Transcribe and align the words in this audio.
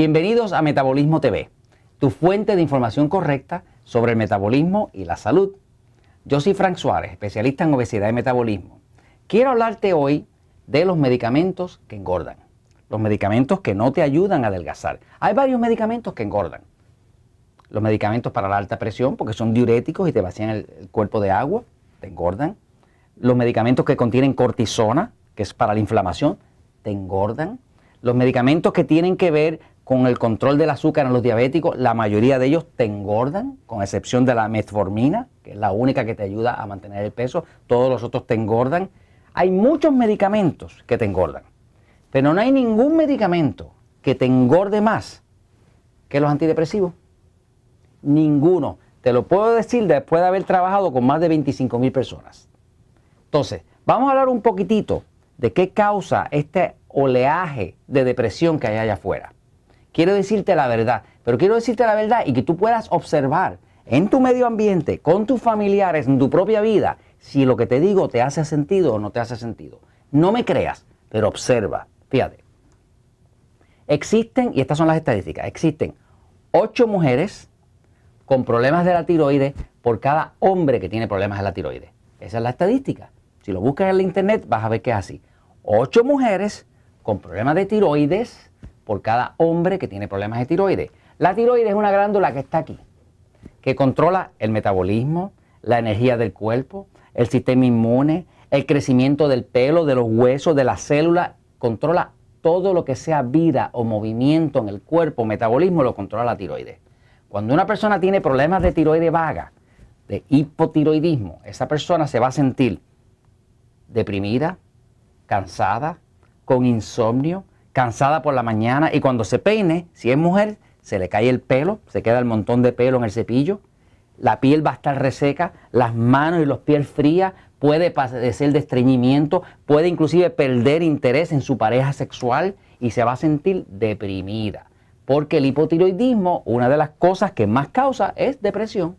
Bienvenidos 0.00 0.54
a 0.54 0.62
Metabolismo 0.62 1.20
TV, 1.20 1.50
tu 1.98 2.08
fuente 2.08 2.56
de 2.56 2.62
información 2.62 3.10
correcta 3.10 3.64
sobre 3.84 4.12
el 4.12 4.16
metabolismo 4.16 4.88
y 4.94 5.04
la 5.04 5.16
salud. 5.16 5.56
Yo 6.24 6.40
soy 6.40 6.54
Frank 6.54 6.76
Suárez, 6.76 7.10
especialista 7.10 7.64
en 7.64 7.74
obesidad 7.74 8.08
y 8.08 8.14
metabolismo. 8.14 8.80
Quiero 9.26 9.50
hablarte 9.50 9.92
hoy 9.92 10.26
de 10.66 10.86
los 10.86 10.96
medicamentos 10.96 11.82
que 11.86 11.96
engordan, 11.96 12.38
los 12.88 12.98
medicamentos 12.98 13.60
que 13.60 13.74
no 13.74 13.92
te 13.92 14.00
ayudan 14.00 14.42
a 14.46 14.48
adelgazar. 14.48 15.00
Hay 15.18 15.34
varios 15.34 15.60
medicamentos 15.60 16.14
que 16.14 16.22
engordan. 16.22 16.62
Los 17.68 17.82
medicamentos 17.82 18.32
para 18.32 18.48
la 18.48 18.56
alta 18.56 18.78
presión, 18.78 19.18
porque 19.18 19.34
son 19.34 19.52
diuréticos 19.52 20.08
y 20.08 20.14
te 20.14 20.22
vacían 20.22 20.48
el, 20.48 20.66
el 20.80 20.88
cuerpo 20.88 21.20
de 21.20 21.30
agua, 21.30 21.62
te 22.00 22.06
engordan. 22.06 22.56
Los 23.18 23.36
medicamentos 23.36 23.84
que 23.84 23.98
contienen 23.98 24.32
cortisona, 24.32 25.12
que 25.34 25.42
es 25.42 25.52
para 25.52 25.74
la 25.74 25.80
inflamación, 25.80 26.38
te 26.84 26.90
engordan. 26.90 27.58
Los 28.00 28.14
medicamentos 28.14 28.72
que 28.72 28.82
tienen 28.82 29.18
que 29.18 29.30
ver 29.30 29.60
con 29.90 30.06
el 30.06 30.20
control 30.20 30.56
del 30.56 30.70
azúcar 30.70 31.06
en 31.06 31.12
los 31.12 31.20
diabéticos, 31.20 31.76
la 31.76 31.94
mayoría 31.94 32.38
de 32.38 32.46
ellos 32.46 32.64
te 32.76 32.84
engordan, 32.84 33.58
con 33.66 33.82
excepción 33.82 34.24
de 34.24 34.36
la 34.36 34.46
metformina, 34.46 35.26
que 35.42 35.50
es 35.50 35.56
la 35.56 35.72
única 35.72 36.04
que 36.04 36.14
te 36.14 36.22
ayuda 36.22 36.54
a 36.54 36.64
mantener 36.64 37.04
el 37.04 37.10
peso, 37.10 37.44
todos 37.66 37.90
los 37.90 38.04
otros 38.04 38.24
te 38.24 38.34
engordan. 38.34 38.88
Hay 39.34 39.50
muchos 39.50 39.92
medicamentos 39.92 40.84
que 40.86 40.96
te 40.96 41.06
engordan, 41.06 41.42
pero 42.12 42.32
no 42.32 42.40
hay 42.40 42.52
ningún 42.52 42.96
medicamento 42.96 43.72
que 44.00 44.14
te 44.14 44.26
engorde 44.26 44.80
más 44.80 45.24
que 46.08 46.20
los 46.20 46.30
antidepresivos. 46.30 46.92
Ninguno. 48.00 48.78
Te 49.00 49.12
lo 49.12 49.26
puedo 49.26 49.52
decir 49.56 49.88
después 49.88 50.22
de 50.22 50.28
haber 50.28 50.44
trabajado 50.44 50.92
con 50.92 51.04
más 51.04 51.20
de 51.20 51.26
25 51.26 51.80
mil 51.80 51.90
personas. 51.90 52.48
Entonces, 53.24 53.62
vamos 53.84 54.06
a 54.06 54.12
hablar 54.12 54.28
un 54.28 54.40
poquitito 54.40 55.02
de 55.36 55.52
qué 55.52 55.70
causa 55.70 56.28
este 56.30 56.76
oleaje 56.86 57.74
de 57.88 58.04
depresión 58.04 58.60
que 58.60 58.68
hay 58.68 58.78
allá 58.78 58.92
afuera. 58.92 59.32
Quiero 59.92 60.14
decirte 60.14 60.54
la 60.54 60.68
verdad, 60.68 61.02
pero 61.24 61.38
quiero 61.38 61.54
decirte 61.54 61.84
la 61.84 61.94
verdad 61.94 62.22
y 62.26 62.32
que 62.32 62.42
tú 62.42 62.56
puedas 62.56 62.88
observar 62.90 63.58
en 63.86 64.08
tu 64.08 64.20
medio 64.20 64.46
ambiente, 64.46 64.98
con 65.00 65.26
tus 65.26 65.40
familiares, 65.40 66.06
en 66.06 66.18
tu 66.18 66.30
propia 66.30 66.60
vida, 66.60 66.98
si 67.18 67.44
lo 67.44 67.56
que 67.56 67.66
te 67.66 67.80
digo 67.80 68.08
te 68.08 68.22
hace 68.22 68.44
sentido 68.44 68.94
o 68.94 68.98
no 68.98 69.10
te 69.10 69.20
hace 69.20 69.36
sentido. 69.36 69.80
No 70.12 70.32
me 70.32 70.44
creas, 70.44 70.86
pero 71.08 71.28
observa. 71.28 71.88
Fíjate. 72.08 72.44
Existen, 73.88 74.52
y 74.54 74.60
estas 74.60 74.78
son 74.78 74.86
las 74.86 74.96
estadísticas, 74.96 75.46
existen 75.46 75.94
ocho 76.52 76.86
mujeres 76.86 77.48
con 78.24 78.44
problemas 78.44 78.84
de 78.84 78.92
la 78.92 79.06
tiroides 79.06 79.54
por 79.82 80.00
cada 80.00 80.34
hombre 80.38 80.80
que 80.80 80.88
tiene 80.88 81.08
problemas 81.08 81.38
de 81.38 81.44
la 81.44 81.52
tiroides. 81.52 81.90
Esa 82.20 82.36
es 82.36 82.42
la 82.42 82.50
estadística. 82.50 83.10
Si 83.42 83.52
lo 83.52 83.60
buscas 83.60 83.90
en 83.90 83.96
la 83.96 84.02
internet 84.02 84.44
vas 84.46 84.64
a 84.64 84.68
ver 84.68 84.82
que 84.82 84.90
es 84.90 84.96
así. 84.96 85.22
Ocho 85.62 86.04
mujeres 86.04 86.66
con 87.02 87.18
problemas 87.18 87.54
de 87.54 87.66
tiroides 87.66 88.49
por 88.90 89.02
cada 89.02 89.34
hombre 89.36 89.78
que 89.78 89.86
tiene 89.86 90.08
problemas 90.08 90.40
de 90.40 90.46
tiroides. 90.46 90.90
La 91.18 91.36
tiroides 91.36 91.68
es 91.68 91.74
una 91.76 91.92
glándula 91.92 92.32
que 92.32 92.40
está 92.40 92.58
aquí, 92.58 92.76
que 93.60 93.76
controla 93.76 94.32
el 94.40 94.50
metabolismo, 94.50 95.30
la 95.62 95.78
energía 95.78 96.16
del 96.16 96.32
cuerpo, 96.32 96.88
el 97.14 97.28
sistema 97.28 97.66
inmune, 97.66 98.26
el 98.50 98.66
crecimiento 98.66 99.28
del 99.28 99.44
pelo, 99.44 99.84
de 99.84 99.94
los 99.94 100.06
huesos, 100.08 100.56
de 100.56 100.64
las 100.64 100.80
células, 100.80 101.34
controla 101.58 102.10
todo 102.40 102.74
lo 102.74 102.84
que 102.84 102.96
sea 102.96 103.22
vida 103.22 103.70
o 103.74 103.84
movimiento 103.84 104.58
en 104.58 104.68
el 104.68 104.82
cuerpo, 104.82 105.24
metabolismo, 105.24 105.84
lo 105.84 105.94
controla 105.94 106.24
la 106.24 106.36
tiroides. 106.36 106.80
Cuando 107.28 107.54
una 107.54 107.66
persona 107.66 108.00
tiene 108.00 108.20
problemas 108.20 108.60
de 108.60 108.72
tiroides 108.72 109.12
vaga, 109.12 109.52
de 110.08 110.24
hipotiroidismo, 110.28 111.38
esa 111.44 111.68
persona 111.68 112.08
se 112.08 112.18
va 112.18 112.26
a 112.26 112.32
sentir 112.32 112.80
deprimida, 113.86 114.58
cansada, 115.26 115.98
con 116.44 116.66
insomnio, 116.66 117.44
cansada 117.72 118.22
por 118.22 118.34
la 118.34 118.42
mañana 118.42 118.90
y 118.92 119.00
cuando 119.00 119.24
se 119.24 119.38
peine, 119.38 119.86
si 119.92 120.10
es 120.10 120.16
mujer, 120.16 120.58
se 120.80 120.98
le 120.98 121.08
cae 121.08 121.28
el 121.28 121.40
pelo, 121.40 121.80
se 121.86 122.02
queda 122.02 122.18
el 122.18 122.24
montón 122.24 122.62
de 122.62 122.72
pelo 122.72 122.98
en 122.98 123.04
el 123.04 123.10
cepillo, 123.10 123.60
la 124.18 124.40
piel 124.40 124.64
va 124.64 124.72
a 124.72 124.74
estar 124.74 125.00
reseca, 125.00 125.52
las 125.72 125.94
manos 125.94 126.42
y 126.42 126.46
los 126.46 126.58
pies 126.58 126.86
frías, 126.86 127.32
puede 127.58 127.90
padecer 127.90 128.52
de 128.52 128.58
estreñimiento, 128.58 129.42
puede 129.66 129.88
inclusive 129.88 130.30
perder 130.30 130.82
interés 130.82 131.32
en 131.32 131.40
su 131.40 131.58
pareja 131.58 131.92
sexual 131.92 132.56
y 132.80 132.90
se 132.90 133.04
va 133.04 133.12
a 133.12 133.16
sentir 133.16 133.64
deprimida. 133.68 134.66
Porque 135.04 135.38
el 135.38 135.46
hipotiroidismo, 135.46 136.42
una 136.44 136.68
de 136.68 136.76
las 136.76 136.90
cosas 136.90 137.32
que 137.32 137.46
más 137.46 137.68
causa 137.68 138.12
es 138.16 138.40
depresión. 138.42 138.96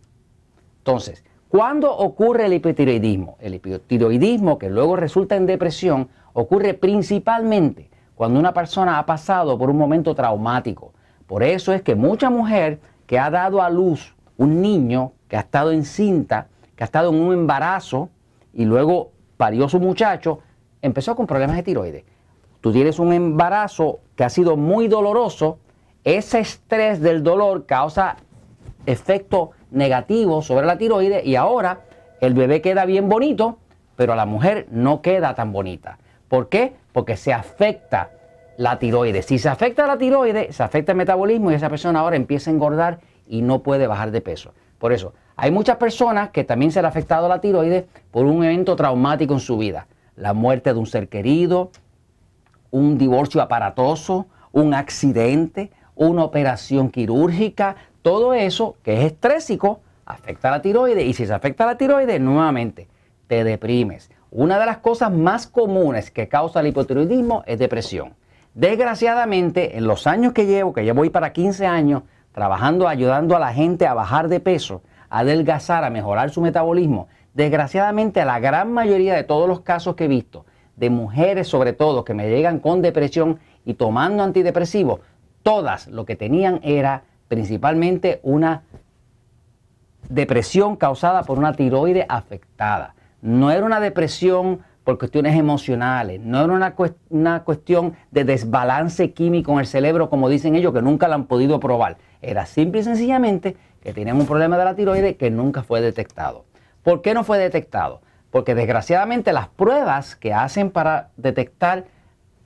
Entonces, 0.80 1.24
¿cuándo 1.50 1.96
ocurre 1.96 2.48
el 2.48 2.53
hipotiroidismo? 2.53 3.38
El 3.40 3.56
hipotiroidismo, 3.56 4.58
que 4.58 4.70
luego 4.70 4.96
resulta 4.96 5.36
en 5.36 5.46
depresión, 5.46 6.09
ocurre 6.34 6.74
principalmente 6.74 7.90
cuando 8.22 8.40
una 8.40 8.54
persona 8.54 9.00
ha 9.00 9.06
pasado 9.08 9.58
por 9.58 9.72
un 9.72 9.80
momento 9.80 10.14
traumático. 10.14 10.94
Por 11.26 11.42
eso 11.42 11.74
es 11.74 11.82
que 11.82 11.96
mucha 11.96 12.30
mujer 12.30 12.80
que 13.08 13.18
ha 13.18 13.32
dado 13.32 13.64
a 13.64 13.70
luz 13.72 14.14
un 14.38 14.62
niño, 14.62 15.14
que 15.28 15.38
ha 15.38 15.40
estado 15.40 15.72
encinta, 15.72 16.46
que 16.76 16.84
ha 16.84 16.86
estado 16.86 17.09
en 17.09 17.16
un 17.16 17.34
embarazo 17.34 18.09
y 18.54 18.66
luego 18.66 19.09
parió 19.38 19.68
su 19.68 19.80
muchacho, 19.80 20.38
empezó 20.84 21.16
con 21.16 21.26
problemas 21.26 21.56
de 21.56 21.64
tiroides. 21.64 22.04
Tú 22.59 22.72
tienes 22.72 23.00
un 23.00 23.12
embarazo 23.12 24.02
que 24.16 24.24
ha 24.24 24.30
sido 24.30 24.56
muy 24.56 24.88
doloroso, 24.88 25.58
ese 26.03 26.42
estrés 26.42 27.02
del 27.02 27.24
dolor 27.24 27.66
causa 27.66 28.18
efecto 28.86 29.50
negativo 29.72 30.44
sobre 30.44 30.68
la 30.68 30.78
tiroides 30.78 31.26
y 31.26 31.38
ahora 31.38 31.86
el 32.20 32.36
bebé 32.36 32.62
queda 32.62 32.86
bien 32.86 33.09
bonito, 33.09 33.58
pero 33.96 34.14
la 34.14 34.28
mujer 34.28 34.68
no 34.70 35.02
queda 35.02 35.34
tan 35.34 35.52
bonita. 35.52 35.98
¿Por 36.28 36.50
qué? 36.50 36.76
Porque 36.94 37.18
se 37.18 37.34
afecta 37.34 38.12
la 38.57 38.79
tiroides. 38.79 39.25
Si 39.25 39.40
se 39.40 39.50
afecta 39.50 39.88
la 39.88 39.97
tiroides, 39.97 40.56
se 40.56 40.63
afecta 40.63 40.91
el 40.91 40.97
metabolismo 40.97 41.52
y 41.52 41.56
esa 41.56 41.69
persona 41.69 42.00
ahora 42.00 42.16
empieza 42.16 42.52
a 42.52 42.53
engordar 42.53 43.00
y 43.28 43.41
no 43.41 43.63
puede 43.63 43.88
bajar 43.88 44.12
de 44.12 44.22
peso. 44.22 44.53
Por 44.78 44.94
eso, 44.94 45.13
hay 45.35 45.52
muchas 45.52 45.78
personas 45.78 46.29
que 46.29 46.44
también 46.44 46.72
se 46.72 46.81
le 46.81 46.88
ha 46.88 46.90
afectado 46.90 47.28
la 47.28 47.41
tiroides 47.41 47.85
por 48.12 48.25
un 48.25 48.44
evento 48.44 48.75
traumático 48.75 49.34
en 49.34 49.40
su 49.40 49.57
vida. 49.57 49.88
La 50.16 50.34
muerte 50.34 50.74
de 50.74 50.79
un 50.79 50.85
ser 50.85 51.07
querido, 51.07 51.72
un 52.69 52.97
divorcio 52.97 53.41
aparatoso, 53.41 54.28
un 54.52 54.73
accidente, 54.73 55.72
una 55.96 56.23
operación 56.23 56.90
quirúrgica, 56.90 57.75
todo 58.02 58.34
eso 58.34 58.75
que 58.84 59.00
es 59.00 59.06
estrésico 59.12 59.81
afecta 60.06 60.50
a 60.50 60.52
la 60.52 60.62
tiroides 60.62 61.06
y 61.06 61.13
si 61.13 61.25
se 61.25 61.34
afecta 61.34 61.63
a 61.63 61.68
la 61.68 61.78
tiroides, 61.78 62.19
nuevamente 62.19 62.88
te 63.28 63.44
deprimes. 63.44 64.09
Una 64.34 64.58
de 64.59 64.66
las 64.66 64.78
cosas 64.78 65.12
más 65.12 65.46
comunes 65.46 66.09
que 66.09 66.30
causa 66.30 66.62
el 66.62 66.68
hipotiroidismo 66.68 67.44
es 67.46 67.59
depresión. 67.59 68.14
Desgraciadamente, 68.53 69.78
en 69.78 69.86
los 69.86 70.08
años 70.08 70.31
que 70.31 70.46
llevo, 70.46 70.72
que 70.72 70.86
ya 70.86 70.94
voy 70.94 71.09
para 71.09 71.34
15 71.34 71.68
años, 71.68 72.03
trabajando, 72.31 72.88
ayudando 72.88 73.36
a 73.36 73.40
la 73.40 73.52
gente 73.52 73.86
a 73.88 73.94
bajar 73.94 74.30
de 74.30 74.40
peso, 74.40 74.84
a 75.09 75.20
adelgazar, 75.20 75.84
a 75.84 75.90
mejorar 75.90 76.30
su 76.30 76.40
metabolismo, 76.40 77.09
desgraciadamente 77.34 78.24
la 78.24 78.40
gran 78.40 78.72
mayoría 78.72 79.16
de 79.16 79.25
todos 79.25 79.50
los 79.50 79.59
casos 79.59 79.96
que 79.96 80.06
he 80.06 80.08
visto, 80.08 80.46
de 80.78 80.90
mujeres 80.90 81.50
sobre 81.50 81.74
todo, 81.74 82.06
que 82.06 82.14
me 82.14 82.30
llegan 82.30 82.59
con 82.59 82.81
depresión 82.81 83.38
y 83.66 83.74
tomando 83.74 84.24
antidepresivos, 84.24 85.02
todas 85.44 85.88
lo 85.88 86.06
que 86.06 86.16
tenían 86.16 86.62
era 86.64 87.03
principalmente 87.28 88.22
una 88.24 88.64
depresión 90.08 90.78
causada 90.78 91.24
por 91.24 91.38
una 91.38 91.52
tiroide 91.52 92.06
afectada. 92.08 92.96
No 93.22 93.52
era 93.52 93.66
una 93.66 93.80
depresión 93.80 94.62
por 94.84 94.98
cuestiones 94.98 95.38
emocionales, 95.38 96.20
no 96.20 96.44
era 96.44 96.54
una, 96.54 96.76
una, 97.09 97.44
cuestión 97.44 97.94
de 98.09 98.24
desbalance 98.24 99.14
químico 99.14 99.52
en 99.54 99.59
el 99.59 99.68
cerebro, 99.68 100.09
como 100.09 100.28
dicen 100.28 100.56
ellos, 100.56 100.74
que 100.74 100.82
nunca 100.82 101.08
la 101.08 101.16
han 101.16 101.28
podido 101.28 101.59
probar. 101.59 101.97
Era 102.22 102.47
simple 102.47 102.82
y 102.82 102.84
sencillamente 102.84 103.56
que 103.82 103.94
tenían 103.94 104.18
un 104.18 104.26
problema 104.26 104.58
de 104.58 104.66
la 104.66 104.76
tiroides 104.76 105.18
que 105.18 105.29
nunca 105.29 105.64
fue 105.64 105.82
detectado. 105.82 106.46
¿Por 106.84 107.02
qué 107.02 107.14
no 107.14 107.23
fue 107.23 107.38
detectado? 107.38 108.02
Porque 108.32 108.56
desgraciadamente 108.56 109.34
las 109.34 109.50
pruebas 109.50 110.16
que 110.16 110.34
hacen 110.34 110.72
para 110.72 111.09
detectar 111.16 111.85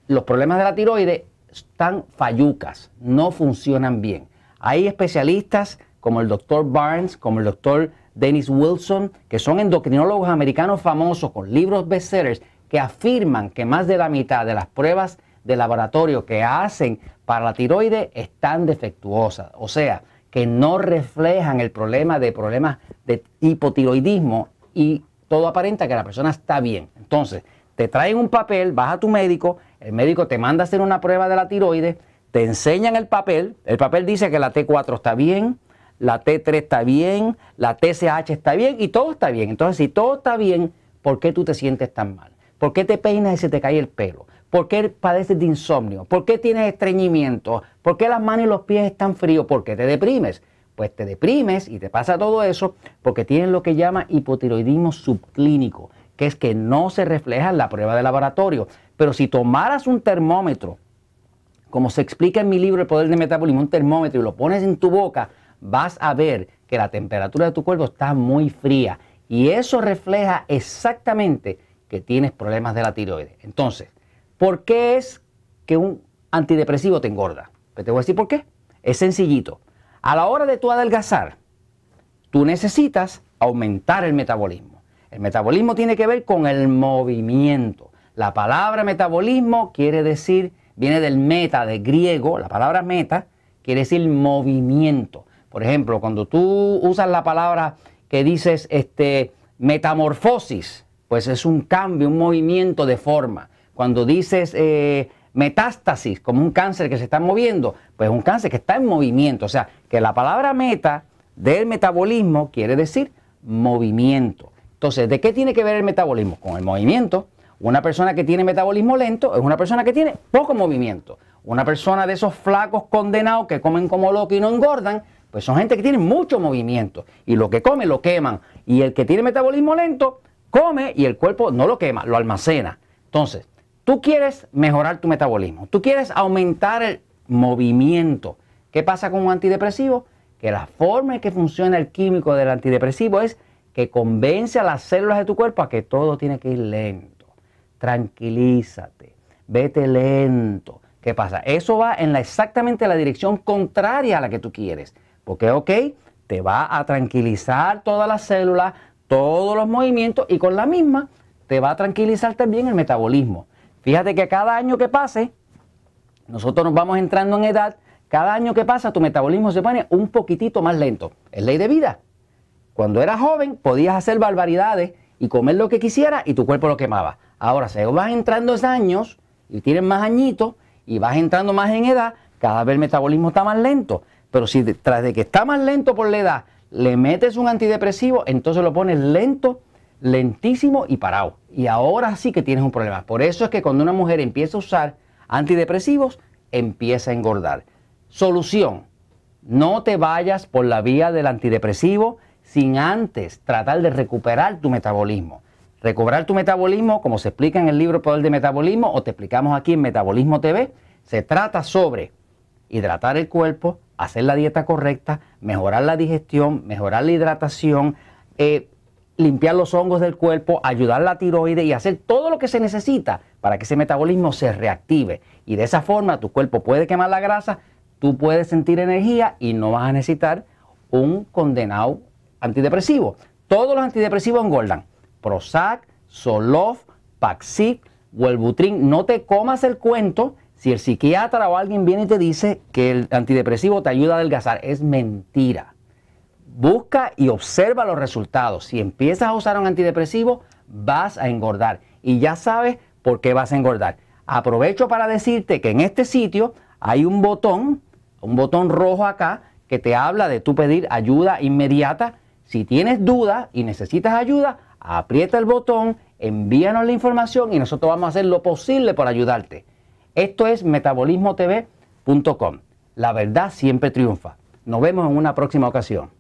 los 0.08 0.24
problemas 0.24 0.58
de 0.58 0.64
la 0.66 0.76
tiroides 0.76 1.24
están 1.50 2.04
fallucas, 2.16 2.92
no 3.00 3.32
funcionan 3.32 4.02
bien. 4.02 4.28
Hay 4.60 4.88
especialistas 4.88 5.80
como 6.02 6.22
el 6.22 6.28
doctor 6.28 6.70
Barnes, 6.70 7.18
como 7.18 7.40
el 7.40 7.46
doctor 7.46 7.92
Dennis 8.16 8.50
Wilson, 8.50 9.12
que 9.28 9.40
son 9.40 9.60
endocrinólogos 9.60 10.30
americanos 10.30 10.82
famosos 10.82 11.32
con 11.32 11.54
libros 11.54 11.88
bestsellers, 11.88 12.42
que 12.70 12.80
afirman 12.80 13.50
que 13.50 13.66
más 13.66 13.86
de 13.88 13.98
la 13.98 14.10
mitad 14.10 14.46
de 14.46 14.56
las 14.56 14.66
pruebas 14.66 15.20
de 15.44 15.56
laboratorio 15.56 16.26
que 16.26 16.44
hacen 16.44 17.00
para 17.26 17.46
la 17.46 17.54
tiroides 17.54 18.10
están 18.14 18.66
defectuosas, 18.66 19.52
o 19.54 19.68
sea, 19.68 20.02
que 20.32 20.48
no 20.48 20.78
reflejan 20.78 21.62
el 21.62 21.72
problema 21.72 22.20
de 22.20 22.32
problemas 22.32 22.80
de 23.06 23.24
hipotiroidismo 23.40 24.50
y 24.74 25.04
todo 25.28 25.48
aparenta 25.48 25.88
que 25.88 25.96
la 25.96 26.04
persona 26.04 26.30
está 26.30 26.60
bien. 26.60 26.90
Entonces, 26.98 27.44
te 27.76 27.88
traen 27.88 28.18
un 28.18 28.30
papel, 28.30 28.74
vas 28.74 28.94
a 28.94 29.00
tu 29.00 29.08
médico, 29.08 29.58
el 29.80 29.94
médico 29.94 30.28
te 30.28 30.38
manda 30.38 30.64
a 30.64 30.66
hacer 30.66 30.82
una 30.82 31.00
prueba 31.00 31.30
de 31.30 31.36
la 31.36 31.48
tiroides, 31.48 31.98
te 32.32 32.44
enseñan 32.44 32.96
el 32.96 33.08
papel, 33.08 33.56
el 33.66 33.78
papel 33.78 34.06
dice 34.06 34.30
que 34.30 34.40
la 34.40 34.52
T4 34.52 34.96
está 34.96 35.16
bien, 35.16 35.60
la 36.00 36.24
T3 36.24 36.54
está 36.56 36.84
bien, 36.84 37.38
la 37.58 37.78
TSH 37.78 38.32
está 38.32 38.56
bien 38.56 38.78
y 38.80 38.90
todo 38.90 39.12
está 39.12 39.32
bien. 39.32 39.50
Entonces, 39.50 39.78
si 39.78 39.88
todo 39.88 40.16
está 40.16 40.38
bien, 40.38 40.74
¿por 41.02 41.20
qué 41.20 41.32
tú 41.32 41.46
te 41.46 41.54
sientes 41.54 41.94
tan 41.94 42.16
mal? 42.16 42.32
¿Por 42.58 42.74
qué 42.74 42.86
te 42.86 42.98
peinas 42.98 43.34
y 43.36 43.38
se 43.38 43.50
te 43.50 43.62
cae 43.62 43.80
el 43.80 43.88
pelo? 43.88 44.26
¿Por 44.50 44.68
qué 44.68 44.90
padeces 44.90 45.38
de 45.38 45.46
insomnio? 45.46 46.06
¿Por 46.06 46.26
qué 46.26 46.38
tienes 46.38 46.72
estreñimiento? 46.72 47.64
¿Por 47.82 47.98
qué 47.98 48.08
las 48.08 48.22
manos 48.22 48.46
y 48.46 48.50
los 48.50 48.62
pies 48.62 48.90
están 48.90 49.16
fríos? 49.16 49.46
¿Por 49.46 49.64
qué 49.64 49.76
te 49.76 49.86
deprimes? 49.86 50.42
Pues 50.76 50.96
te 50.96 51.06
deprimes 51.06 51.68
y 51.68 51.80
te 51.80 51.90
pasa 51.90 52.18
todo 52.18 52.44
eso 52.44 52.76
porque 53.02 53.26
tienes 53.26 53.50
lo 53.50 53.64
que 53.64 53.76
llama 53.76 54.06
hipotiroidismo 54.10 54.92
subclínico, 54.92 55.90
que 56.16 56.26
es 56.26 56.36
que 56.36 56.56
no 56.56 56.90
se 56.90 57.06
refleja 57.06 57.50
en 57.50 57.58
la 57.58 57.70
prueba 57.70 57.96
de 57.96 58.04
laboratorio. 58.04 58.68
Pero 58.98 59.14
si 59.14 59.28
tomaras 59.28 59.88
un 59.88 60.02
termómetro, 60.02 60.78
como 61.70 61.90
se 61.90 62.02
explica 62.02 62.42
en 62.42 62.50
mi 62.50 62.60
libro 62.60 62.82
El 62.82 62.88
Poder 62.88 63.10
del 63.10 63.20
Metabolismo, 63.20 63.62
un 63.62 63.70
termómetro 63.70 64.22
y 64.22 64.24
lo 64.24 64.36
pones 64.36 64.64
en 64.64 64.78
tu 64.78 64.90
boca, 64.90 65.30
vas 65.62 65.98
a 66.02 66.14
ver 66.14 66.48
que 66.68 66.78
la 66.78 66.90
temperatura 66.90 67.46
de 67.46 67.52
tu 67.52 67.64
cuerpo 67.64 67.86
está 67.86 68.14
muy 68.14 68.50
fría. 68.50 69.00
Y 69.28 69.50
eso 69.50 69.82
refleja 69.82 70.46
exactamente 70.48 71.60
que 71.88 72.02
tienes 72.02 72.32
problemas 72.32 72.76
de 72.76 72.84
la 72.84 72.94
tiroides. 72.94 73.38
Entonces, 73.42 73.90
¿por 74.38 74.64
qué 74.64 74.98
es 74.98 75.22
que 75.66 75.78
un 75.78 76.02
antidepresivo 76.32 77.02
te 77.02 77.08
engorda? 77.08 77.52
Pues 77.74 77.86
te 77.86 77.92
voy 77.92 78.00
a 78.00 78.02
decir 78.02 78.16
por 78.16 78.28
qué. 78.28 78.46
Es 78.84 78.98
sencillito. 78.98 79.62
A 80.02 80.16
la 80.16 80.28
hora 80.28 80.46
de 80.46 80.58
tu 80.58 80.72
adelgazar, 80.72 81.38
tú 82.30 82.46
necesitas 82.46 83.24
aumentar 83.40 84.04
el 84.04 84.14
metabolismo. 84.14 84.84
El 85.10 85.20
metabolismo 85.20 85.76
tiene 85.76 85.96
que 85.96 86.08
ver 86.08 86.26
con 86.26 86.46
el 86.46 86.68
movimiento. 86.68 87.92
La 88.16 88.34
palabra 88.34 88.84
metabolismo 88.84 89.72
quiere 89.74 90.04
decir, 90.04 90.54
viene 90.76 91.00
del 91.00 91.18
meta, 91.18 91.66
de 91.66 91.80
griego, 91.80 92.38
la 92.38 92.48
palabra 92.48 92.82
meta 92.82 93.28
quiere 93.62 93.82
decir 93.82 94.08
movimiento. 94.08 95.26
Por 95.56 95.64
ejemplo, 95.64 96.02
cuando 96.02 96.26
tú 96.26 96.82
usas 96.84 97.08
la 97.08 97.24
palabra 97.24 97.76
que 98.10 98.26
dices 98.26 98.68
este, 98.70 99.32
metamorfosis, 99.58 100.84
pues 101.08 101.30
es 101.30 101.46
un 101.46 101.62
cambio, 101.62 102.10
un 102.10 102.18
movimiento 102.18 102.86
de 102.86 102.98
forma. 102.98 103.48
Cuando 103.74 104.06
dices 104.06 104.54
eh, 104.54 105.10
metástasis, 105.32 106.20
como 106.20 106.42
un 106.42 106.52
cáncer 106.52 106.90
que 106.90 106.98
se 106.98 107.06
está 107.06 107.22
moviendo, 107.22 107.76
pues 107.96 108.10
un 108.10 108.22
cáncer 108.22 108.52
que 108.52 108.58
está 108.58 108.76
en 108.76 108.86
movimiento. 108.86 109.46
O 109.46 109.48
sea, 109.48 109.70
que 109.88 110.02
la 110.02 110.14
palabra 110.14 110.54
meta 110.54 111.06
del 111.38 111.66
metabolismo 111.68 112.52
quiere 112.52 112.76
decir 112.76 113.14
movimiento. 113.42 114.52
Entonces, 114.74 115.08
¿de 115.08 115.22
qué 115.22 115.32
tiene 115.32 115.54
que 115.54 115.64
ver 115.64 115.78
el 115.78 115.84
metabolismo? 115.84 116.36
Con 116.36 116.58
el 116.58 116.66
movimiento. 116.66 117.30
Una 117.62 117.82
persona 117.82 118.14
que 118.14 118.26
tiene 118.26 118.44
metabolismo 118.44 118.98
lento 118.98 119.34
es 119.34 119.42
una 119.42 119.56
persona 119.56 119.86
que 119.86 119.94
tiene 119.94 120.18
poco 120.32 120.54
movimiento. 120.54 121.18
Una 121.46 121.64
persona 121.64 122.06
de 122.06 122.14
esos 122.14 122.36
flacos 122.36 122.88
condenados 122.90 123.48
que 123.48 123.62
comen 123.62 123.88
como 123.88 124.12
locos 124.12 124.36
y 124.36 124.42
no 124.42 124.50
engordan, 124.50 125.04
pues 125.36 125.44
son 125.44 125.58
gente 125.58 125.76
que 125.76 125.84
tiene 125.84 125.98
mucho 125.98 126.40
movimiento. 126.40 127.06
Y 127.26 127.36
lo 127.36 127.50
que 127.50 127.62
come 127.62 127.86
lo 127.86 128.00
queman. 128.00 128.40
Y 128.66 128.84
el 128.84 128.94
que 128.94 129.04
tiene 129.04 129.22
metabolismo 129.22 129.76
lento, 129.76 130.22
come 130.50 130.94
y 130.96 131.04
el 131.04 131.18
cuerpo 131.18 131.52
no 131.52 131.68
lo 131.68 131.78
quema, 131.78 132.06
lo 132.06 132.16
almacena. 132.16 132.80
Entonces, 133.04 133.46
tú 133.84 134.00
quieres 134.00 134.48
mejorar 134.54 135.02
tu 135.02 135.10
metabolismo, 135.10 135.68
tú 135.68 135.82
quieres 135.82 136.10
aumentar 136.12 136.84
el 136.84 137.02
movimiento. 137.28 138.38
¿Qué 138.72 138.82
pasa 138.82 139.12
con 139.12 139.24
un 139.26 139.32
antidepresivo? 139.34 140.06
Que 140.40 140.52
la 140.52 140.68
forma 140.68 141.16
en 141.16 141.20
que 141.20 141.32
funciona 141.32 141.78
el 141.80 141.90
químico 141.90 142.34
del 142.34 142.48
antidepresivo 142.48 143.20
es 143.20 143.38
que 143.74 143.90
convence 143.90 144.58
a 144.58 144.64
las 144.64 144.84
células 144.84 145.18
de 145.18 145.26
tu 145.26 145.36
cuerpo 145.36 145.62
a 145.62 145.68
que 145.68 145.82
todo 145.82 146.18
tiene 146.18 146.40
que 146.40 146.52
ir 146.52 146.60
lento. 146.60 147.26
Tranquilízate, 147.78 149.18
vete 149.48 149.86
lento. 149.86 150.80
¿Qué 151.02 151.14
pasa? 151.14 151.40
Eso 151.40 151.78
va 151.78 151.94
en 151.94 152.14
la, 152.14 152.22
exactamente 152.22 152.88
la 152.88 152.96
dirección 152.96 153.36
contraria 153.36 154.20
a 154.20 154.22
la 154.22 154.30
que 154.30 154.40
tú 154.40 154.54
quieres. 154.54 154.96
Porque, 155.26 155.52
ok, 155.52 155.72
te 156.28 156.40
va 156.40 156.78
a 156.78 156.86
tranquilizar 156.86 157.84
todas 157.84 158.08
las 158.08 158.22
células, 158.22 158.74
todos 159.08 159.58
los 159.58 159.68
movimientos 159.68 160.26
y 160.30 160.38
con 160.38 160.56
la 160.56 160.66
misma 160.66 161.10
te 161.48 161.60
va 161.60 161.72
a 161.72 161.76
tranquilizar 161.76 162.36
también 162.36 162.68
el 162.68 162.76
metabolismo. 162.76 163.48
Fíjate 163.82 164.16
que 164.16 164.28
cada 164.28 164.56
año 164.56 164.78
que 164.78 164.88
pase, 164.88 165.32
nosotros 166.28 166.66
nos 166.66 166.74
vamos 166.74 166.98
entrando 166.98 167.38
en 167.38 167.44
edad, 167.44 167.76
cada 168.08 168.34
año 168.34 168.54
que 168.54 168.66
pasa 168.66 168.94
tu 168.94 169.02
metabolismo 169.02 169.52
se 169.52 169.62
pone 169.62 169.86
un 169.90 170.08
poquitito 170.08 170.62
más 170.62 170.76
lento. 170.78 171.12
Es 171.32 171.44
ley 171.44 171.58
de 171.58 171.68
vida. 171.68 172.00
Cuando 172.74 173.02
eras 173.02 173.20
joven 173.20 173.58
podías 173.58 173.96
hacer 173.96 174.20
barbaridades 174.20 174.94
y 175.20 175.28
comer 175.28 175.56
lo 175.56 175.70
que 175.70 175.80
quisieras 175.80 176.24
y 176.26 176.34
tu 176.34 176.46
cuerpo 176.46 176.68
lo 176.68 176.78
quemaba. 176.78 177.18
Ahora, 177.40 177.70
si 177.70 177.84
vas 177.86 178.12
entrando 178.12 178.54
esos 178.54 178.66
años 178.66 179.18
y 179.50 179.62
tienes 179.62 179.84
más 179.84 180.02
añitos 180.02 180.56
y 180.86 181.00
vas 181.00 181.16
entrando 181.18 181.54
más 181.54 181.70
en 181.72 181.86
edad, 181.86 182.16
cada 182.40 182.64
vez 182.64 182.74
el 182.74 182.80
metabolismo 182.80 183.30
está 183.30 183.44
más 183.44 183.58
lento. 183.58 184.04
Pero 184.36 184.48
si 184.48 184.66
tras 184.66 185.02
de 185.02 185.14
que 185.14 185.22
está 185.22 185.46
más 185.46 185.62
lento 185.62 185.96
por 185.96 186.10
la 186.10 186.18
edad, 186.18 186.44
le 186.70 186.98
metes 186.98 187.38
un 187.38 187.48
antidepresivo, 187.48 188.26
entonces 188.28 188.62
lo 188.64 188.74
pones 188.74 189.00
lento, 189.00 189.62
lentísimo 190.02 190.84
y 190.90 190.98
parado. 190.98 191.38
Y 191.50 191.68
ahora 191.68 192.14
sí 192.18 192.34
que 192.34 192.42
tienes 192.42 192.62
un 192.62 192.72
problema. 192.72 193.06
Por 193.06 193.22
eso 193.22 193.46
es 193.46 193.50
que 193.50 193.62
cuando 193.62 193.82
una 193.82 193.94
mujer 193.94 194.20
empieza 194.20 194.58
a 194.58 194.60
usar 194.60 194.96
antidepresivos, 195.30 196.20
empieza 196.52 197.12
a 197.12 197.14
engordar. 197.14 197.64
Solución. 198.10 198.84
No 199.42 199.84
te 199.84 199.96
vayas 199.96 200.48
por 200.48 200.66
la 200.66 200.82
vía 200.82 201.14
del 201.14 201.28
antidepresivo 201.28 202.18
sin 202.44 202.78
antes 202.78 203.40
tratar 203.40 203.82
de 203.82 203.90
recuperar 203.90 204.60
tu 204.60 204.70
metabolismo. 204.70 205.44
Recobrar 205.82 206.26
tu 206.26 206.34
metabolismo, 206.34 207.00
como 207.00 207.20
se 207.20 207.30
explica 207.30 207.62
en 207.62 207.70
el 207.70 207.78
libro 207.78 208.02
Poder 208.02 208.22
de 208.22 208.32
Metabolismo 208.32 208.92
o 208.92 209.02
te 209.02 209.12
explicamos 209.12 209.58
aquí 209.58 209.72
en 209.72 209.80
Metabolismo 209.80 210.42
TV, 210.42 210.74
se 211.04 211.22
trata 211.22 211.64
sobre 211.64 212.12
hidratar 212.68 213.16
el 213.16 213.30
cuerpo, 213.30 213.80
hacer 213.98 214.24
la 214.24 214.36
dieta 214.36 214.66
correcta, 214.66 215.22
mejorar 215.42 215.84
la 215.84 215.98
digestión, 215.98 216.66
mejorar 216.66 217.04
la 217.04 217.12
hidratación, 217.12 217.96
eh, 218.38 218.70
limpiar 219.18 219.56
los 219.56 219.74
hongos 219.74 220.02
del 220.02 220.18
cuerpo, 220.18 220.60
ayudar 220.64 221.02
la 221.02 221.18
tiroides 221.18 221.66
y 221.66 221.74
hacer 221.74 221.98
todo 222.06 222.30
lo 222.30 222.40
que 222.40 222.48
se 222.48 222.60
necesita 222.60 223.22
para 223.42 223.58
que 223.58 223.64
ese 223.64 223.76
metabolismo 223.76 224.32
se 224.32 224.52
reactive. 224.52 225.22
Y 225.46 225.56
de 225.56 225.64
esa 225.64 225.82
forma 225.82 226.20
tu 226.20 226.32
cuerpo 226.32 226.64
puede 226.64 226.88
quemar 226.88 227.10
la 227.10 227.20
grasa, 227.20 227.60
tú 228.00 228.18
puedes 228.18 228.48
sentir 228.48 228.80
energía 228.80 229.36
y 229.40 229.54
no 229.54 229.72
vas 229.72 229.90
a 229.90 229.94
necesitar 229.94 230.46
un 230.92 231.26
condenado 231.26 232.02
antidepresivo. 232.40 233.16
Todos 233.48 233.76
los 233.76 233.84
antidepresivos 233.84 234.44
engordan. 234.44 234.86
Prozac, 235.22 235.88
Zoloft, 236.10 236.90
Paxil, 237.20 237.82
Wellbutrin. 238.14 238.90
No 238.90 239.06
te 239.06 239.24
comas 239.24 239.64
el 239.64 239.78
cuento 239.78 240.36
si 240.56 240.72
el 240.72 240.80
psiquiatra 240.80 241.50
o 241.50 241.58
alguien 241.58 241.86
viene 241.86 242.04
y 242.04 242.08
te 242.08 242.18
dice 242.18 242.62
que 242.72 242.92
el 242.92 243.08
antidepresivo 243.12 243.84
te 243.84 243.90
ayuda 243.90 244.16
a 244.16 244.18
adelgazar, 244.18 244.60
es 244.64 244.82
mentira. 244.82 245.76
Busca 246.48 247.12
y 247.18 247.28
observa 247.28 247.86
los 247.86 248.00
resultados. 248.00 248.66
Si 248.66 248.80
empiezas 248.80 249.28
a 249.28 249.34
usar 249.34 249.60
un 249.60 249.68
antidepresivo, 249.68 250.42
vas 250.68 251.18
a 251.18 251.28
engordar. 251.28 251.82
Y 252.02 252.20
ya 252.20 252.36
sabes 252.36 252.78
por 253.02 253.20
qué 253.20 253.34
vas 253.34 253.52
a 253.52 253.58
engordar. 253.58 253.98
Aprovecho 254.26 254.88
para 254.88 255.08
decirte 255.08 255.62
que 255.62 255.72
en 255.72 255.82
este 255.82 256.06
sitio 256.06 256.54
hay 256.80 257.06
un 257.06 257.22
botón, 257.22 257.82
un 258.22 258.36
botón 258.36 258.70
rojo 258.70 259.06
acá, 259.06 259.44
que 259.68 259.80
te 259.80 259.96
habla 259.96 260.28
de 260.28 260.40
tu 260.40 260.56
pedir 260.56 260.88
ayuda 260.90 261.42
inmediata. 261.42 262.16
Si 262.46 262.64
tienes 262.64 263.04
duda 263.04 263.50
y 263.52 263.64
necesitas 263.64 264.14
ayuda, 264.14 264.60
aprieta 264.80 265.38
el 265.38 265.46
botón, 265.46 265.98
envíanos 266.18 266.86
la 266.86 266.92
información 266.92 267.52
y 267.54 267.60
nosotros 267.60 267.90
vamos 267.90 268.06
a 268.06 268.10
hacer 268.10 268.26
lo 268.26 268.42
posible 268.42 268.94
por 268.94 269.08
ayudarte. 269.08 269.66
Esto 270.16 270.48
es 270.48 270.64
metabolismotv.com. 270.64 272.60
La 272.96 273.12
verdad 273.12 273.52
siempre 273.52 273.92
triunfa. 273.92 274.38
Nos 274.64 274.80
vemos 274.80 275.10
en 275.12 275.18
una 275.18 275.36
próxima 275.36 275.68
ocasión. 275.68 276.15